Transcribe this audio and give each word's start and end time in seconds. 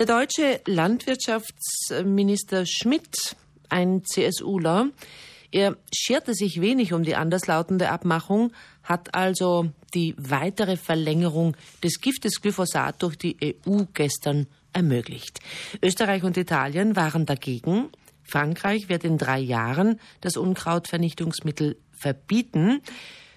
Der 0.00 0.06
deutsche 0.06 0.60
Landwirtschaftsminister 0.64 2.64
Schmidt, 2.64 3.36
ein 3.68 4.02
CSUler, 4.02 4.88
er 5.52 5.76
scherte 5.94 6.32
sich 6.32 6.62
wenig 6.62 6.94
um 6.94 7.02
die 7.02 7.16
anderslautende 7.16 7.90
Abmachung, 7.90 8.50
hat 8.82 9.14
also 9.14 9.70
die 9.92 10.14
weitere 10.16 10.78
Verlängerung 10.78 11.54
des 11.84 12.00
Giftes 12.00 12.40
Glyphosat 12.40 13.02
durch 13.02 13.16
die 13.16 13.36
EU 13.44 13.82
gestern 13.92 14.46
ermöglicht. 14.72 15.40
Österreich 15.82 16.22
und 16.22 16.38
Italien 16.38 16.96
waren 16.96 17.26
dagegen. 17.26 17.90
Frankreich 18.22 18.88
wird 18.88 19.04
in 19.04 19.18
drei 19.18 19.40
Jahren 19.40 20.00
das 20.22 20.38
Unkrautvernichtungsmittel 20.38 21.76
verbieten. 21.92 22.80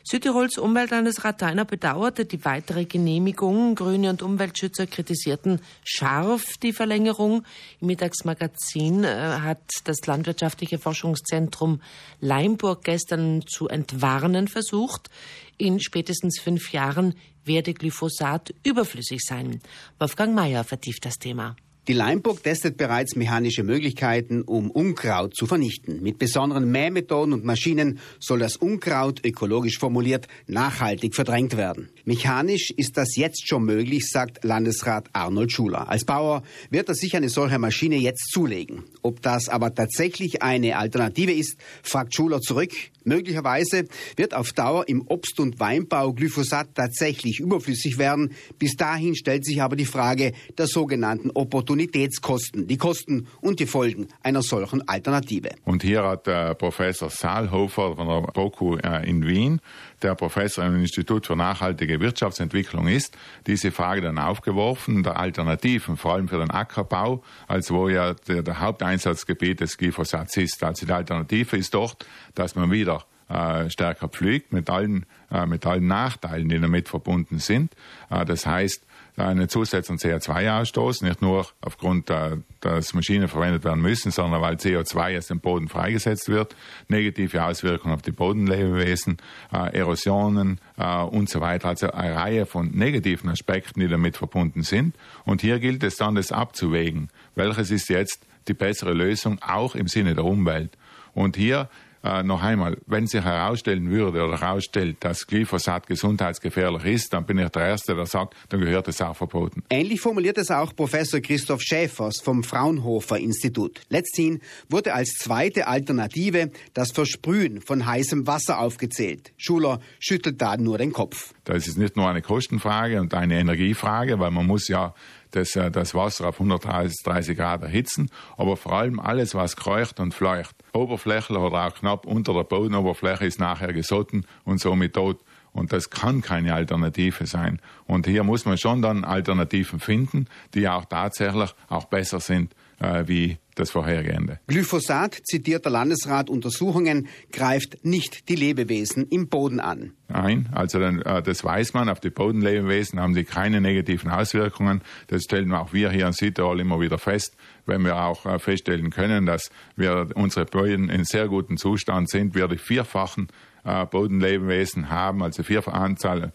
Südtirols 0.05 0.57
Umweltlandesrat 0.57 1.41
Deiner 1.41 1.63
bedauerte 1.63 2.25
die 2.25 2.43
weitere 2.43 2.83
Genehmigung. 2.83 3.73
Grüne 3.75 4.09
und 4.09 4.21
Umweltschützer 4.21 4.85
kritisierten 4.85 5.61
scharf 5.85 6.57
die 6.57 6.73
Verlängerung. 6.73 7.45
Im 7.79 7.87
Mittagsmagazin 7.87 9.05
äh, 9.05 9.07
hat 9.07 9.61
das 9.85 10.05
Landwirtschaftliche 10.05 10.77
Forschungszentrum 10.77 11.81
Leimburg 12.19 12.83
gestern 12.83 13.43
zu 13.47 13.69
entwarnen 13.69 14.49
versucht. 14.49 15.09
In 15.57 15.79
spätestens 15.79 16.37
fünf 16.37 16.73
Jahren 16.73 17.15
werde 17.45 17.73
Glyphosat 17.73 18.53
überflüssig 18.63 19.21
sein. 19.23 19.61
Wolfgang 19.99 20.35
Mayer 20.35 20.65
vertieft 20.65 21.05
das 21.05 21.17
Thema. 21.17 21.55
Die 21.89 21.93
Leimburg 21.93 22.41
testet 22.41 22.77
bereits 22.77 23.17
mechanische 23.17 23.61
Möglichkeiten, 23.63 24.43
um 24.43 24.71
Unkraut 24.71 25.35
zu 25.35 25.45
vernichten. 25.45 26.01
Mit 26.01 26.17
besonderen 26.17 26.71
Mähmethoden 26.71 27.33
und 27.33 27.43
Maschinen 27.43 27.99
soll 28.21 28.39
das 28.39 28.55
Unkraut, 28.55 29.19
ökologisch 29.25 29.79
formuliert, 29.79 30.29
nachhaltig 30.47 31.13
verdrängt 31.13 31.57
werden. 31.57 31.89
Mechanisch 32.05 32.71
ist 32.77 32.95
das 32.95 33.17
jetzt 33.17 33.49
schon 33.49 33.65
möglich, 33.65 34.07
sagt 34.09 34.45
Landesrat 34.45 35.09
Arnold 35.11 35.51
Schuler. 35.51 35.89
Als 35.89 36.05
Bauer 36.05 36.43
wird 36.69 36.87
er 36.87 36.95
sich 36.95 37.17
eine 37.17 37.27
solche 37.27 37.59
Maschine 37.59 37.97
jetzt 37.97 38.31
zulegen. 38.31 38.85
Ob 39.01 39.21
das 39.21 39.49
aber 39.49 39.75
tatsächlich 39.75 40.41
eine 40.41 40.77
Alternative 40.77 41.33
ist, 41.33 41.57
fragt 41.81 42.15
Schuler 42.15 42.39
zurück. 42.39 42.71
Möglicherweise 43.03 43.83
wird 44.15 44.33
auf 44.33 44.53
Dauer 44.53 44.87
im 44.87 45.01
Obst- 45.01 45.41
und 45.41 45.59
Weinbau 45.59 46.13
Glyphosat 46.13 46.75
tatsächlich 46.75 47.41
überflüssig 47.41 47.97
werden. 47.97 48.31
Bis 48.57 48.77
dahin 48.77 49.15
stellt 49.15 49.43
sich 49.43 49.61
aber 49.61 49.75
die 49.75 49.83
Frage 49.83 50.31
der 50.57 50.67
sogenannten 50.67 51.29
Opportunitätskosten, 51.73 52.67
die 52.67 52.77
Kosten 52.77 53.27
und 53.41 53.59
die 53.59 53.65
Folgen 53.65 54.07
einer 54.21 54.43
solchen 54.43 54.87
Alternative. 54.87 55.49
Und 55.65 55.81
hier 55.81 56.03
hat 56.03 56.27
der 56.27 56.53
Professor 56.53 57.09
Saalhofer 57.09 57.95
von 57.95 58.07
der 58.07 58.21
BOKU 58.31 58.77
äh, 58.77 59.09
in 59.09 59.25
Wien, 59.25 59.59
der 60.03 60.13
Professor 60.13 60.63
im 60.65 60.79
Institut 60.79 61.25
für 61.25 61.35
nachhaltige 61.35 61.99
Wirtschaftsentwicklung 61.99 62.87
ist, 62.87 63.17
diese 63.47 63.71
Frage 63.71 64.01
dann 64.01 64.19
aufgeworfen, 64.19 65.01
der 65.01 65.17
Alternativen, 65.17 65.97
vor 65.97 66.13
allem 66.13 66.27
für 66.27 66.37
den 66.37 66.51
Ackerbau, 66.51 67.23
als 67.47 67.71
wo 67.71 67.89
ja 67.89 68.13
der 68.13 68.59
Haupteinsatzgebiet 68.59 69.59
des 69.59 69.77
Glyphosats 69.77 70.37
ist. 70.37 70.63
Also 70.63 70.85
die 70.85 70.91
Alternative 70.91 71.57
ist 71.57 71.73
dort, 71.73 72.05
dass 72.35 72.55
man 72.55 72.69
wieder 72.69 73.03
äh, 73.29 73.69
stärker 73.69 74.07
pflügt, 74.07 74.53
mit 74.53 74.69
allen, 74.69 75.05
äh, 75.31 75.45
mit 75.45 75.65
allen 75.65 75.87
Nachteilen, 75.87 76.49
die 76.49 76.59
damit 76.59 76.89
verbunden 76.89 77.39
sind. 77.39 77.73
Äh, 78.09 78.25
das 78.25 78.45
heißt, 78.45 78.85
einen 79.15 79.47
zusätzlichen 79.47 79.99
CO2-Ausstoß, 79.99 81.03
nicht 81.03 81.21
nur 81.21 81.45
aufgrund, 81.61 82.09
äh, 82.09 82.37
dass 82.61 82.93
Maschinen 82.93 83.27
verwendet 83.27 83.63
werden 83.63 83.81
müssen, 83.81 84.11
sondern 84.11 84.41
weil 84.41 84.55
CO2 84.55 85.09
jetzt 85.09 85.29
im 85.29 85.39
Boden 85.39 85.67
freigesetzt 85.67 86.29
wird, 86.29 86.55
negative 86.87 87.43
Auswirkungen 87.43 87.93
auf 87.93 88.01
die 88.01 88.11
Bodenlebewesen, 88.11 89.17
äh, 89.51 89.77
Erosionen 89.77 90.59
äh, 90.77 91.01
und 91.03 91.29
so 91.29 91.41
weiter. 91.41 91.69
Also 91.69 91.91
eine 91.91 92.15
Reihe 92.15 92.45
von 92.45 92.71
negativen 92.71 93.29
Aspekten, 93.29 93.79
die 93.79 93.87
damit 93.87 94.17
verbunden 94.17 94.63
sind. 94.63 94.95
Und 95.25 95.41
hier 95.41 95.59
gilt 95.59 95.83
es 95.83 95.97
dann, 95.97 96.15
das 96.15 96.31
abzuwägen. 96.31 97.09
Welches 97.35 97.69
ist 97.69 97.89
jetzt 97.89 98.25
die 98.47 98.53
bessere 98.53 98.93
Lösung, 98.93 99.39
auch 99.41 99.75
im 99.75 99.87
Sinne 99.87 100.15
der 100.15 100.25
Umwelt? 100.25 100.75
Und 101.13 101.37
hier 101.37 101.69
äh, 102.03 102.21
noch 102.23 102.43
einmal, 102.43 102.77
wenn 102.85 103.07
sich 103.07 103.23
herausstellen 103.23 103.89
würde 103.89 104.23
oder 104.23 104.39
herausstellt, 104.39 104.97
dass 104.99 105.25
Glyphosat 105.25 105.87
gesundheitsgefährlich 105.87 106.85
ist, 106.85 107.13
dann 107.13 107.25
bin 107.25 107.39
ich 107.39 107.49
der 107.49 107.67
Erste, 107.67 107.95
der 107.95 108.05
sagt, 108.05 108.35
dann 108.49 108.59
gehört 108.59 108.87
es 108.89 109.01
auch 109.01 109.15
verboten. 109.15 109.63
Ähnlich 109.69 110.01
formuliert 110.01 110.37
es 110.37 110.51
auch 110.51 110.75
Professor 110.75 111.21
Christoph 111.21 111.61
Schäfers 111.61 112.19
vom 112.21 112.43
Fraunhofer 112.43 113.17
Institut. 113.17 113.81
Letzthin 113.89 114.41
wurde 114.69 114.93
als 114.93 115.13
zweite 115.17 115.67
Alternative 115.67 116.51
das 116.73 116.91
Versprühen 116.91 117.61
von 117.61 117.85
heißem 117.85 118.27
Wasser 118.27 118.59
aufgezählt. 118.59 119.31
Schuler 119.37 119.79
schüttelt 119.99 120.41
da 120.41 120.57
nur 120.57 120.77
den 120.77 120.91
Kopf. 120.91 121.33
Das 121.45 121.67
ist 121.67 121.77
nicht 121.77 121.95
nur 121.95 122.09
eine 122.09 122.21
Kostenfrage 122.21 122.99
und 122.99 123.13
eine 123.13 123.39
Energiefrage, 123.39 124.19
weil 124.19 124.31
man 124.31 124.45
muss 124.45 124.67
ja 124.67 124.93
das, 125.35 125.55
äh, 125.55 125.69
das 125.71 125.93
Wasser 125.93 126.29
auf 126.29 126.39
130 126.39 127.37
Grad 127.37 127.61
erhitzen, 127.61 128.09
aber 128.37 128.57
vor 128.57 128.73
allem 128.73 128.99
alles, 128.99 129.35
was 129.35 129.55
kreucht 129.55 129.99
und 129.99 130.13
fleucht, 130.13 130.55
oberflächlich 130.73 131.37
oder 131.37 131.67
auch 131.67 131.73
knapp 131.75 132.05
unter 132.05 132.33
der 132.33 132.43
Bodenoberfläche, 132.43 133.25
ist 133.25 133.39
nachher 133.39 133.73
gesotten 133.73 134.25
und 134.45 134.59
somit 134.59 134.93
tot. 134.93 135.19
Und 135.51 135.71
das 135.71 135.91
kann 135.91 136.21
keine 136.21 136.55
Alternative 136.55 137.27
sein. 137.27 137.61
Und 137.85 138.07
hier 138.07 138.23
muss 138.23 138.45
man 138.45 138.57
schon 138.57 138.81
dann 138.81 139.03
Alternativen 139.03 139.79
finden, 139.79 140.27
die 140.55 140.67
auch 140.67 140.85
tatsächlich 140.85 141.53
auch 141.69 141.85
besser 141.85 142.19
sind 142.19 142.55
äh, 142.79 143.03
wie 143.07 143.37
das 143.55 143.71
vorhergehende. 143.71 144.39
Glyphosat, 144.47 145.19
zitiert 145.23 145.65
der 145.65 145.71
Landesrat 145.71 146.29
Untersuchungen, 146.29 147.07
greift 147.31 147.85
nicht 147.85 148.29
die 148.29 148.35
Lebewesen 148.35 149.07
im 149.09 149.29
Boden 149.29 149.59
an. 149.59 149.93
Nein, 150.07 150.49
also 150.51 150.79
äh, 150.79 151.21
das 151.21 151.43
weiß 151.43 151.73
man, 151.73 151.89
auf 151.89 151.99
die 151.99 152.09
Bodenlebewesen 152.09 152.99
haben 152.99 153.13
sie 153.13 153.23
keine 153.23 153.61
negativen 153.61 154.09
Auswirkungen. 154.09 154.81
Das 155.07 155.23
stellen 155.23 155.53
auch 155.53 155.73
wir 155.73 155.91
hier 155.91 156.07
in 156.07 156.13
Südtirol 156.13 156.59
immer 156.59 156.79
wieder 156.79 156.97
fest, 156.97 157.35
wenn 157.65 157.83
wir 157.83 157.97
auch 157.97 158.25
äh, 158.25 158.39
feststellen 158.39 158.89
können, 158.89 159.25
dass 159.25 159.49
wir 159.75 160.09
unsere 160.15 160.45
Böden 160.45 160.89
in 160.89 161.03
sehr 161.03 161.27
gutem 161.27 161.57
Zustand 161.57 162.09
sind, 162.09 162.35
wir 162.35 162.47
die 162.47 162.57
vierfachen 162.57 163.27
äh, 163.63 163.85
Bodenlebewesen 163.85 164.89
haben, 164.89 165.23
also 165.23 165.43
Anzahl, 165.67 166.33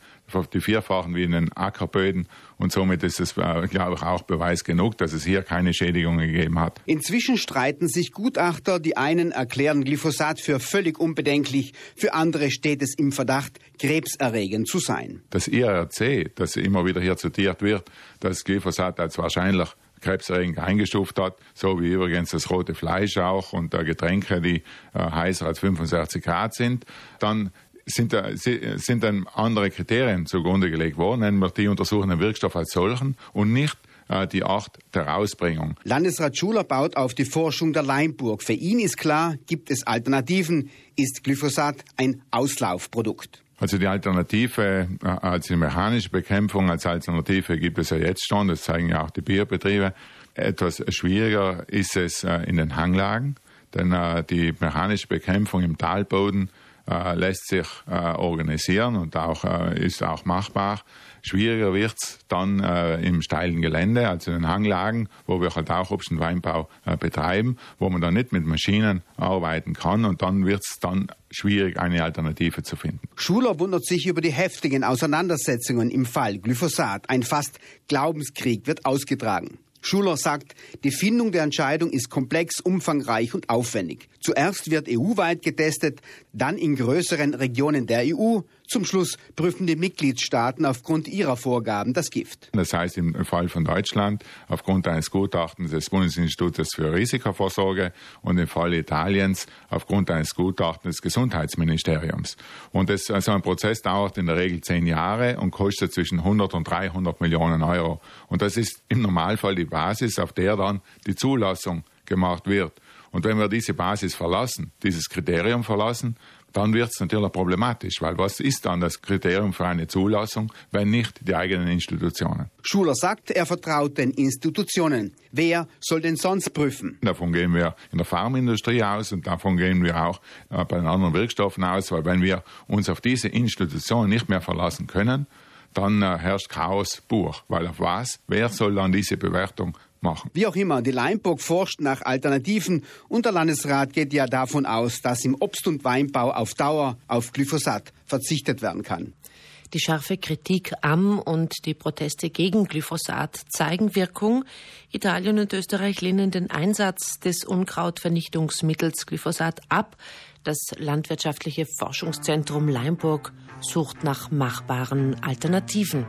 die 0.53 0.61
vierfachen 0.61 1.15
wie 1.15 1.23
in 1.23 1.33
den 1.33 1.53
Ackerböden. 1.55 2.29
Und 2.59 2.73
somit 2.73 3.03
ist 3.03 3.21
es, 3.21 3.37
äh, 3.37 3.67
glaube 3.69 3.95
ich, 3.97 4.03
auch 4.03 4.23
Beweis 4.23 4.65
genug, 4.65 4.99
dass 4.99 5.13
es 5.13 5.25
hier 5.25 5.43
keine 5.43 5.73
Schädigungen 5.75 6.27
gegeben 6.27 6.59
hat. 6.59 6.81
Inzwischen 6.87 7.37
streiten 7.37 7.89
sich 7.89 8.13
Gutachter. 8.13 8.81
Die 8.81 8.97
einen 8.97 9.33
erklären 9.33 9.85
Glyphosat 9.85 10.41
für 10.41 10.61
völlig 10.61 10.99
unbedenklich, 10.99 11.73
für 11.97 12.15
andere 12.15 12.51
steht 12.51 12.83
es 12.83 12.95
im 12.95 13.13
Verdacht, 13.13 13.59
krebserregend 13.79 14.69
zu 14.69 14.79
sein. 14.79 15.23
Das 15.31 15.49
IRC, 15.49 16.35
das 16.35 16.57
immer 16.57 16.85
wieder 16.85 17.01
hier 17.01 17.17
zitiert 17.17 17.63
wird, 17.63 17.91
dass 18.21 18.45
Glyphosat 18.45 19.01
als 19.01 19.19
wahrscheinlich 19.19 19.69
krebserregend 20.01 20.59
eingestuft 20.59 21.19
hat, 21.19 21.37
so 21.55 21.81
wie 21.81 21.93
übrigens 21.93 22.31
das 22.31 22.51
rote 22.51 22.75
Fleisch 22.75 23.17
auch 23.19 23.53
und 23.53 23.75
äh, 23.75 23.85
Getränke, 23.85 24.41
die 24.41 24.63
äh, 24.95 24.99
heißer 24.99 25.47
als 25.47 25.59
65 25.61 26.23
Grad 26.23 26.55
sind, 26.55 26.85
dann 27.19 27.51
sind, 27.87 28.13
da, 28.13 28.37
sind 28.37 29.03
dann 29.03 29.27
andere 29.35 29.71
Kriterien 29.71 30.27
zugrunde 30.27 30.71
gelegt 30.71 30.99
worden, 30.99 31.21
nämlich 31.21 31.53
die 31.53 31.69
untersuchenden 31.69 32.21
Wirkstoff 32.21 32.55
als 32.55 32.71
solchen 32.73 33.17
und 33.33 33.53
nicht 33.53 33.79
äh, 34.09 34.27
die 34.27 34.43
Art 34.43 34.79
der 34.95 35.17
Ausbringung. 35.17 35.77
Landesrat 35.85 36.37
Schuler 36.37 36.65
baut 36.65 36.97
auf 36.97 37.15
die 37.15 37.25
Forschung 37.25 37.73
der 37.73 37.83
Leimburg. 37.83 38.43
Für 38.43 38.53
ihn 38.53 38.79
ist 38.81 38.97
klar, 38.97 39.37
gibt 39.47 39.71
es 39.71 39.87
Alternativen, 39.87 40.71
ist 40.97 41.25
Glyphosat 41.25 41.85
ein 41.97 42.23
Auslaufprodukt. 42.31 43.43
Also 43.61 43.77
die 43.77 43.89
Alternative 43.89 44.89
äh, 45.03 45.07
als 45.07 45.49
die 45.49 45.57
mechanische 45.57 46.11
Bekämpfung 46.11 46.71
als 46.71 46.87
Alternative 46.87 47.59
gibt 47.59 47.79
es 47.79 47.91
ja 47.91 47.97
jetzt 47.97 48.27
schon, 48.27 48.49
das 48.49 48.63
zeigen 48.63 48.89
ja 48.91 49.03
auch 49.03 49.11
die 49.11 49.21
Bierbetriebe. 49.21 49.95
Etwas 50.35 50.83
schwieriger 50.89 51.65
ist 51.69 51.97
es 51.97 52.23
äh, 52.23 52.43
in 52.45 52.57
den 52.57 52.77
Hanglagen, 52.77 53.35
denn 53.75 53.93
äh, 53.93 54.23
die 54.23 54.55
mechanische 54.61 55.09
Bekämpfung 55.09 55.63
im 55.63 55.77
Talboden 55.77 56.51
lässt 57.15 57.49
sich 57.49 57.67
organisieren 57.87 58.97
und 58.97 59.17
auch 59.17 59.45
ist 59.75 60.03
auch 60.03 60.25
machbar. 60.25 60.83
Schwieriger 61.23 61.75
wird's 61.75 62.21
dann 62.29 62.61
äh, 62.61 63.01
im 63.01 63.23
steilen 63.23 63.61
Gelände, 63.61 64.09
also 64.09 64.31
in 64.31 64.39
den 64.39 64.49
Hanglagen, 64.49 65.09
wo 65.27 65.41
wir 65.41 65.55
halt 65.55 65.71
auch 65.71 65.91
Obst- 65.91 66.11
und 66.11 66.21
Weinbau 66.21 66.69
äh, 66.85 66.97
betreiben, 66.97 67.57
wo 67.79 67.91
man 67.91 68.01
dann 68.01 68.15
nicht 68.15 68.33
mit 68.33 68.47
Maschinen 68.47 69.03
arbeiten 69.17 69.75
kann 69.75 70.05
und 70.05 70.23
dann 70.23 70.47
wird's 70.47 70.79
dann 70.81 71.09
schwierig, 71.31 71.79
eine 71.79 72.03
Alternative 72.03 72.63
zu 72.63 72.77
finden. 72.77 73.01
Schuler 73.17 73.59
wundert 73.59 73.85
sich 73.85 74.07
über 74.07 74.21
die 74.21 74.33
heftigen 74.33 74.85
Auseinandersetzungen 74.85 75.91
im 75.91 76.07
Fall 76.07 76.39
Glyphosat. 76.39 77.11
Ein 77.11 77.23
fast 77.23 77.59
Glaubenskrieg 77.89 78.67
wird 78.67 78.87
ausgetragen. 78.87 79.59
Schuler 79.81 80.17
sagt, 80.17 80.55
die 80.85 80.91
Findung 80.91 81.33
der 81.33 81.43
Entscheidung 81.43 81.91
ist 81.91 82.11
komplex, 82.11 82.61
umfangreich 82.61 83.35
und 83.35 83.49
aufwendig. 83.49 84.09
Zuerst 84.21 84.71
wird 84.71 84.89
EU-weit 84.89 85.43
getestet, 85.43 86.01
dann 86.33 86.59
in 86.59 86.77
größeren 86.77 87.35
Regionen 87.35 87.87
der 87.87 88.03
EU, 88.07 88.41
Zum 88.69 88.85
Schluss 88.85 89.17
prüfen 89.35 89.67
die 89.67 89.77
Mitgliedstaaten 89.77 90.67
aufgrund 90.67 91.09
ihrer 91.09 91.39
Vorgaben 91.39 91.95
das 91.95 92.11
Gift. 92.11 92.51
Das 92.53 92.75
heißt 92.75 92.99
im 92.99 93.25
Fall 93.25 93.49
von 93.49 93.65
Deutschland 93.65 94.23
aufgrund 94.47 94.87
eines 94.87 95.11
Gutachtens 95.11 95.71
des 95.71 95.89
Bundesinstituts 95.89 96.75
für 96.75 96.93
Risikovorsorge 96.93 97.95
und 98.21 98.37
im 98.37 98.47
Fall 98.47 98.75
Italiens 98.75 99.47
aufgrund 99.71 100.11
eines 100.11 100.35
Gutachtens 100.35 100.97
des 100.97 101.03
Gesundheitsministeriums. 101.03 102.37
Und 102.71 102.91
das, 102.91 103.11
also 103.11 103.33
ein 103.33 103.41
Prozess 103.41 103.81
dauert 103.81 104.19
in 104.19 104.27
der 104.27 104.37
Regel 104.37 104.61
zehn 104.61 104.87
Jahre 104.87 105.39
und 105.39 105.51
kostet 105.51 105.95
zwischen 105.95 106.19
100 106.19 106.53
und 106.53 106.65
300 106.65 107.23
Millionen 107.23 107.63
Euro. 107.63 108.03
Und 108.27 108.43
das 108.43 108.59
ist 108.59 108.83
im 108.91 109.01
Normalfall 109.01 109.55
die 109.55 109.65
Basis, 109.65 110.19
auf 110.19 110.35
der 110.35 110.57
dann 110.57 110.83
die 111.07 111.15
Zulassung 111.15 111.85
gemacht 112.05 112.47
wird. 112.47 112.73
Und 113.19 113.25
wenn 113.25 113.37
wir 113.37 113.49
diese 113.49 113.75
Basis 113.75 114.15
verlassen, 114.15 114.71
dieses 114.81 115.09
Kriterium 115.09 115.65
verlassen, 115.65 116.15
dann 116.53 116.73
wird 116.73 116.91
es 116.91 117.01
natürlich 117.01 117.33
problematisch, 117.33 118.01
weil 118.01 118.17
was 118.17 118.39
ist 118.39 118.65
dann 118.65 118.81
das 118.81 119.03
Kriterium 119.03 119.53
für 119.53 119.67
eine 119.67 119.89
Zulassung, 119.89 120.53
wenn 120.71 120.91
nicht 120.91 121.27
die 121.27 121.35
eigenen 121.35 121.67
Institutionen? 121.67 122.49
Schuler 122.63 122.95
sagt, 122.95 123.33
er 123.33 123.45
vertraut 123.45 123.99
den 123.99 124.13
Institutionen. 124.13 125.17
Wer 125.33 125.67
soll 125.81 126.01
denn 126.01 126.15
sonst 126.15 126.51
prüfen? 126.51 126.97
Davon 127.03 127.33
gehen 127.33 127.53
wir 127.55 127.75
in 127.91 127.99
der 127.99 128.07
Pharmaindustrie 128.07 128.85
aus 128.85 129.11
und 129.11 129.27
davon 129.27 129.57
gehen 129.57 129.83
wir 129.83 130.01
auch 130.01 130.21
äh, 130.51 130.65
bei 130.65 130.77
den 130.77 130.87
anderen 130.87 131.13
Wirkstoffen 131.13 131.65
aus, 131.65 131.91
weil 131.91 132.05
wenn 132.05 132.23
wir 132.23 132.45
uns 132.69 132.89
auf 132.89 133.01
diese 133.01 133.27
Institutionen 133.27 134.11
nicht 134.11 134.29
mehr 134.29 134.41
verlassen 134.41 134.87
können, 134.87 135.27
dann 135.75 136.03
äh, 136.03 136.19
herrscht 136.19 136.51
Chaos 136.51 137.03
pur. 137.09 137.35
Weil 137.49 137.67
auf 137.67 137.81
was? 137.81 138.21
Wer 138.29 138.49
soll 138.49 138.77
dann 138.77 138.93
diese 138.93 139.17
Bewertung 139.17 139.77
machen. 140.03 140.31
Wie 140.35 140.47
auch 140.47 140.57
immer, 140.57 140.83
die 140.83 140.91
Leimburg 140.91 141.41
forscht 141.41 141.81
nach 141.81 142.03
Alternativen 142.03 142.85
und 143.09 143.25
der 143.25 143.33
Landesrat 143.33 143.93
geht 143.93 144.13
ja 144.13 144.27
davon 144.27 144.67
aus, 144.67 145.01
dass 145.01 145.25
im 145.25 145.35
Obst- 145.35 145.67
und 145.67 145.85
Weinbau 145.85 146.33
auf 146.33 146.55
Dauer 146.55 146.99
auf 147.07 147.33
Glyphosat 147.33 147.93
verzichtet 148.07 148.63
werden 148.63 148.83
kann. 148.83 149.15
Die 149.75 149.81
scharfe 149.81 150.17
Kritik 150.17 150.73
am 150.81 151.19
und 151.19 151.53
die 151.67 151.75
Proteste 151.75 152.31
gegen 152.31 152.65
Glyphosat 152.65 153.39
zeigen 153.51 153.95
Wirkung. 153.95 154.45
Italien 154.91 155.39
und 155.39 155.53
Österreich 155.53 156.01
lehnen 156.01 156.31
den 156.31 156.51
Einsatz 156.51 157.19
des 157.19 157.45
Unkrautvernichtungsmittels 157.45 159.05
Glyphosat 159.05 159.61
ab. 159.69 159.99
Das 160.43 160.57
landwirtschaftliche 160.79 161.67
Forschungszentrum 161.79 162.69
Leimburg 162.69 163.35
sucht 163.61 164.05
nach 164.05 164.31
machbaren 164.31 165.23
Alternativen. 165.23 166.07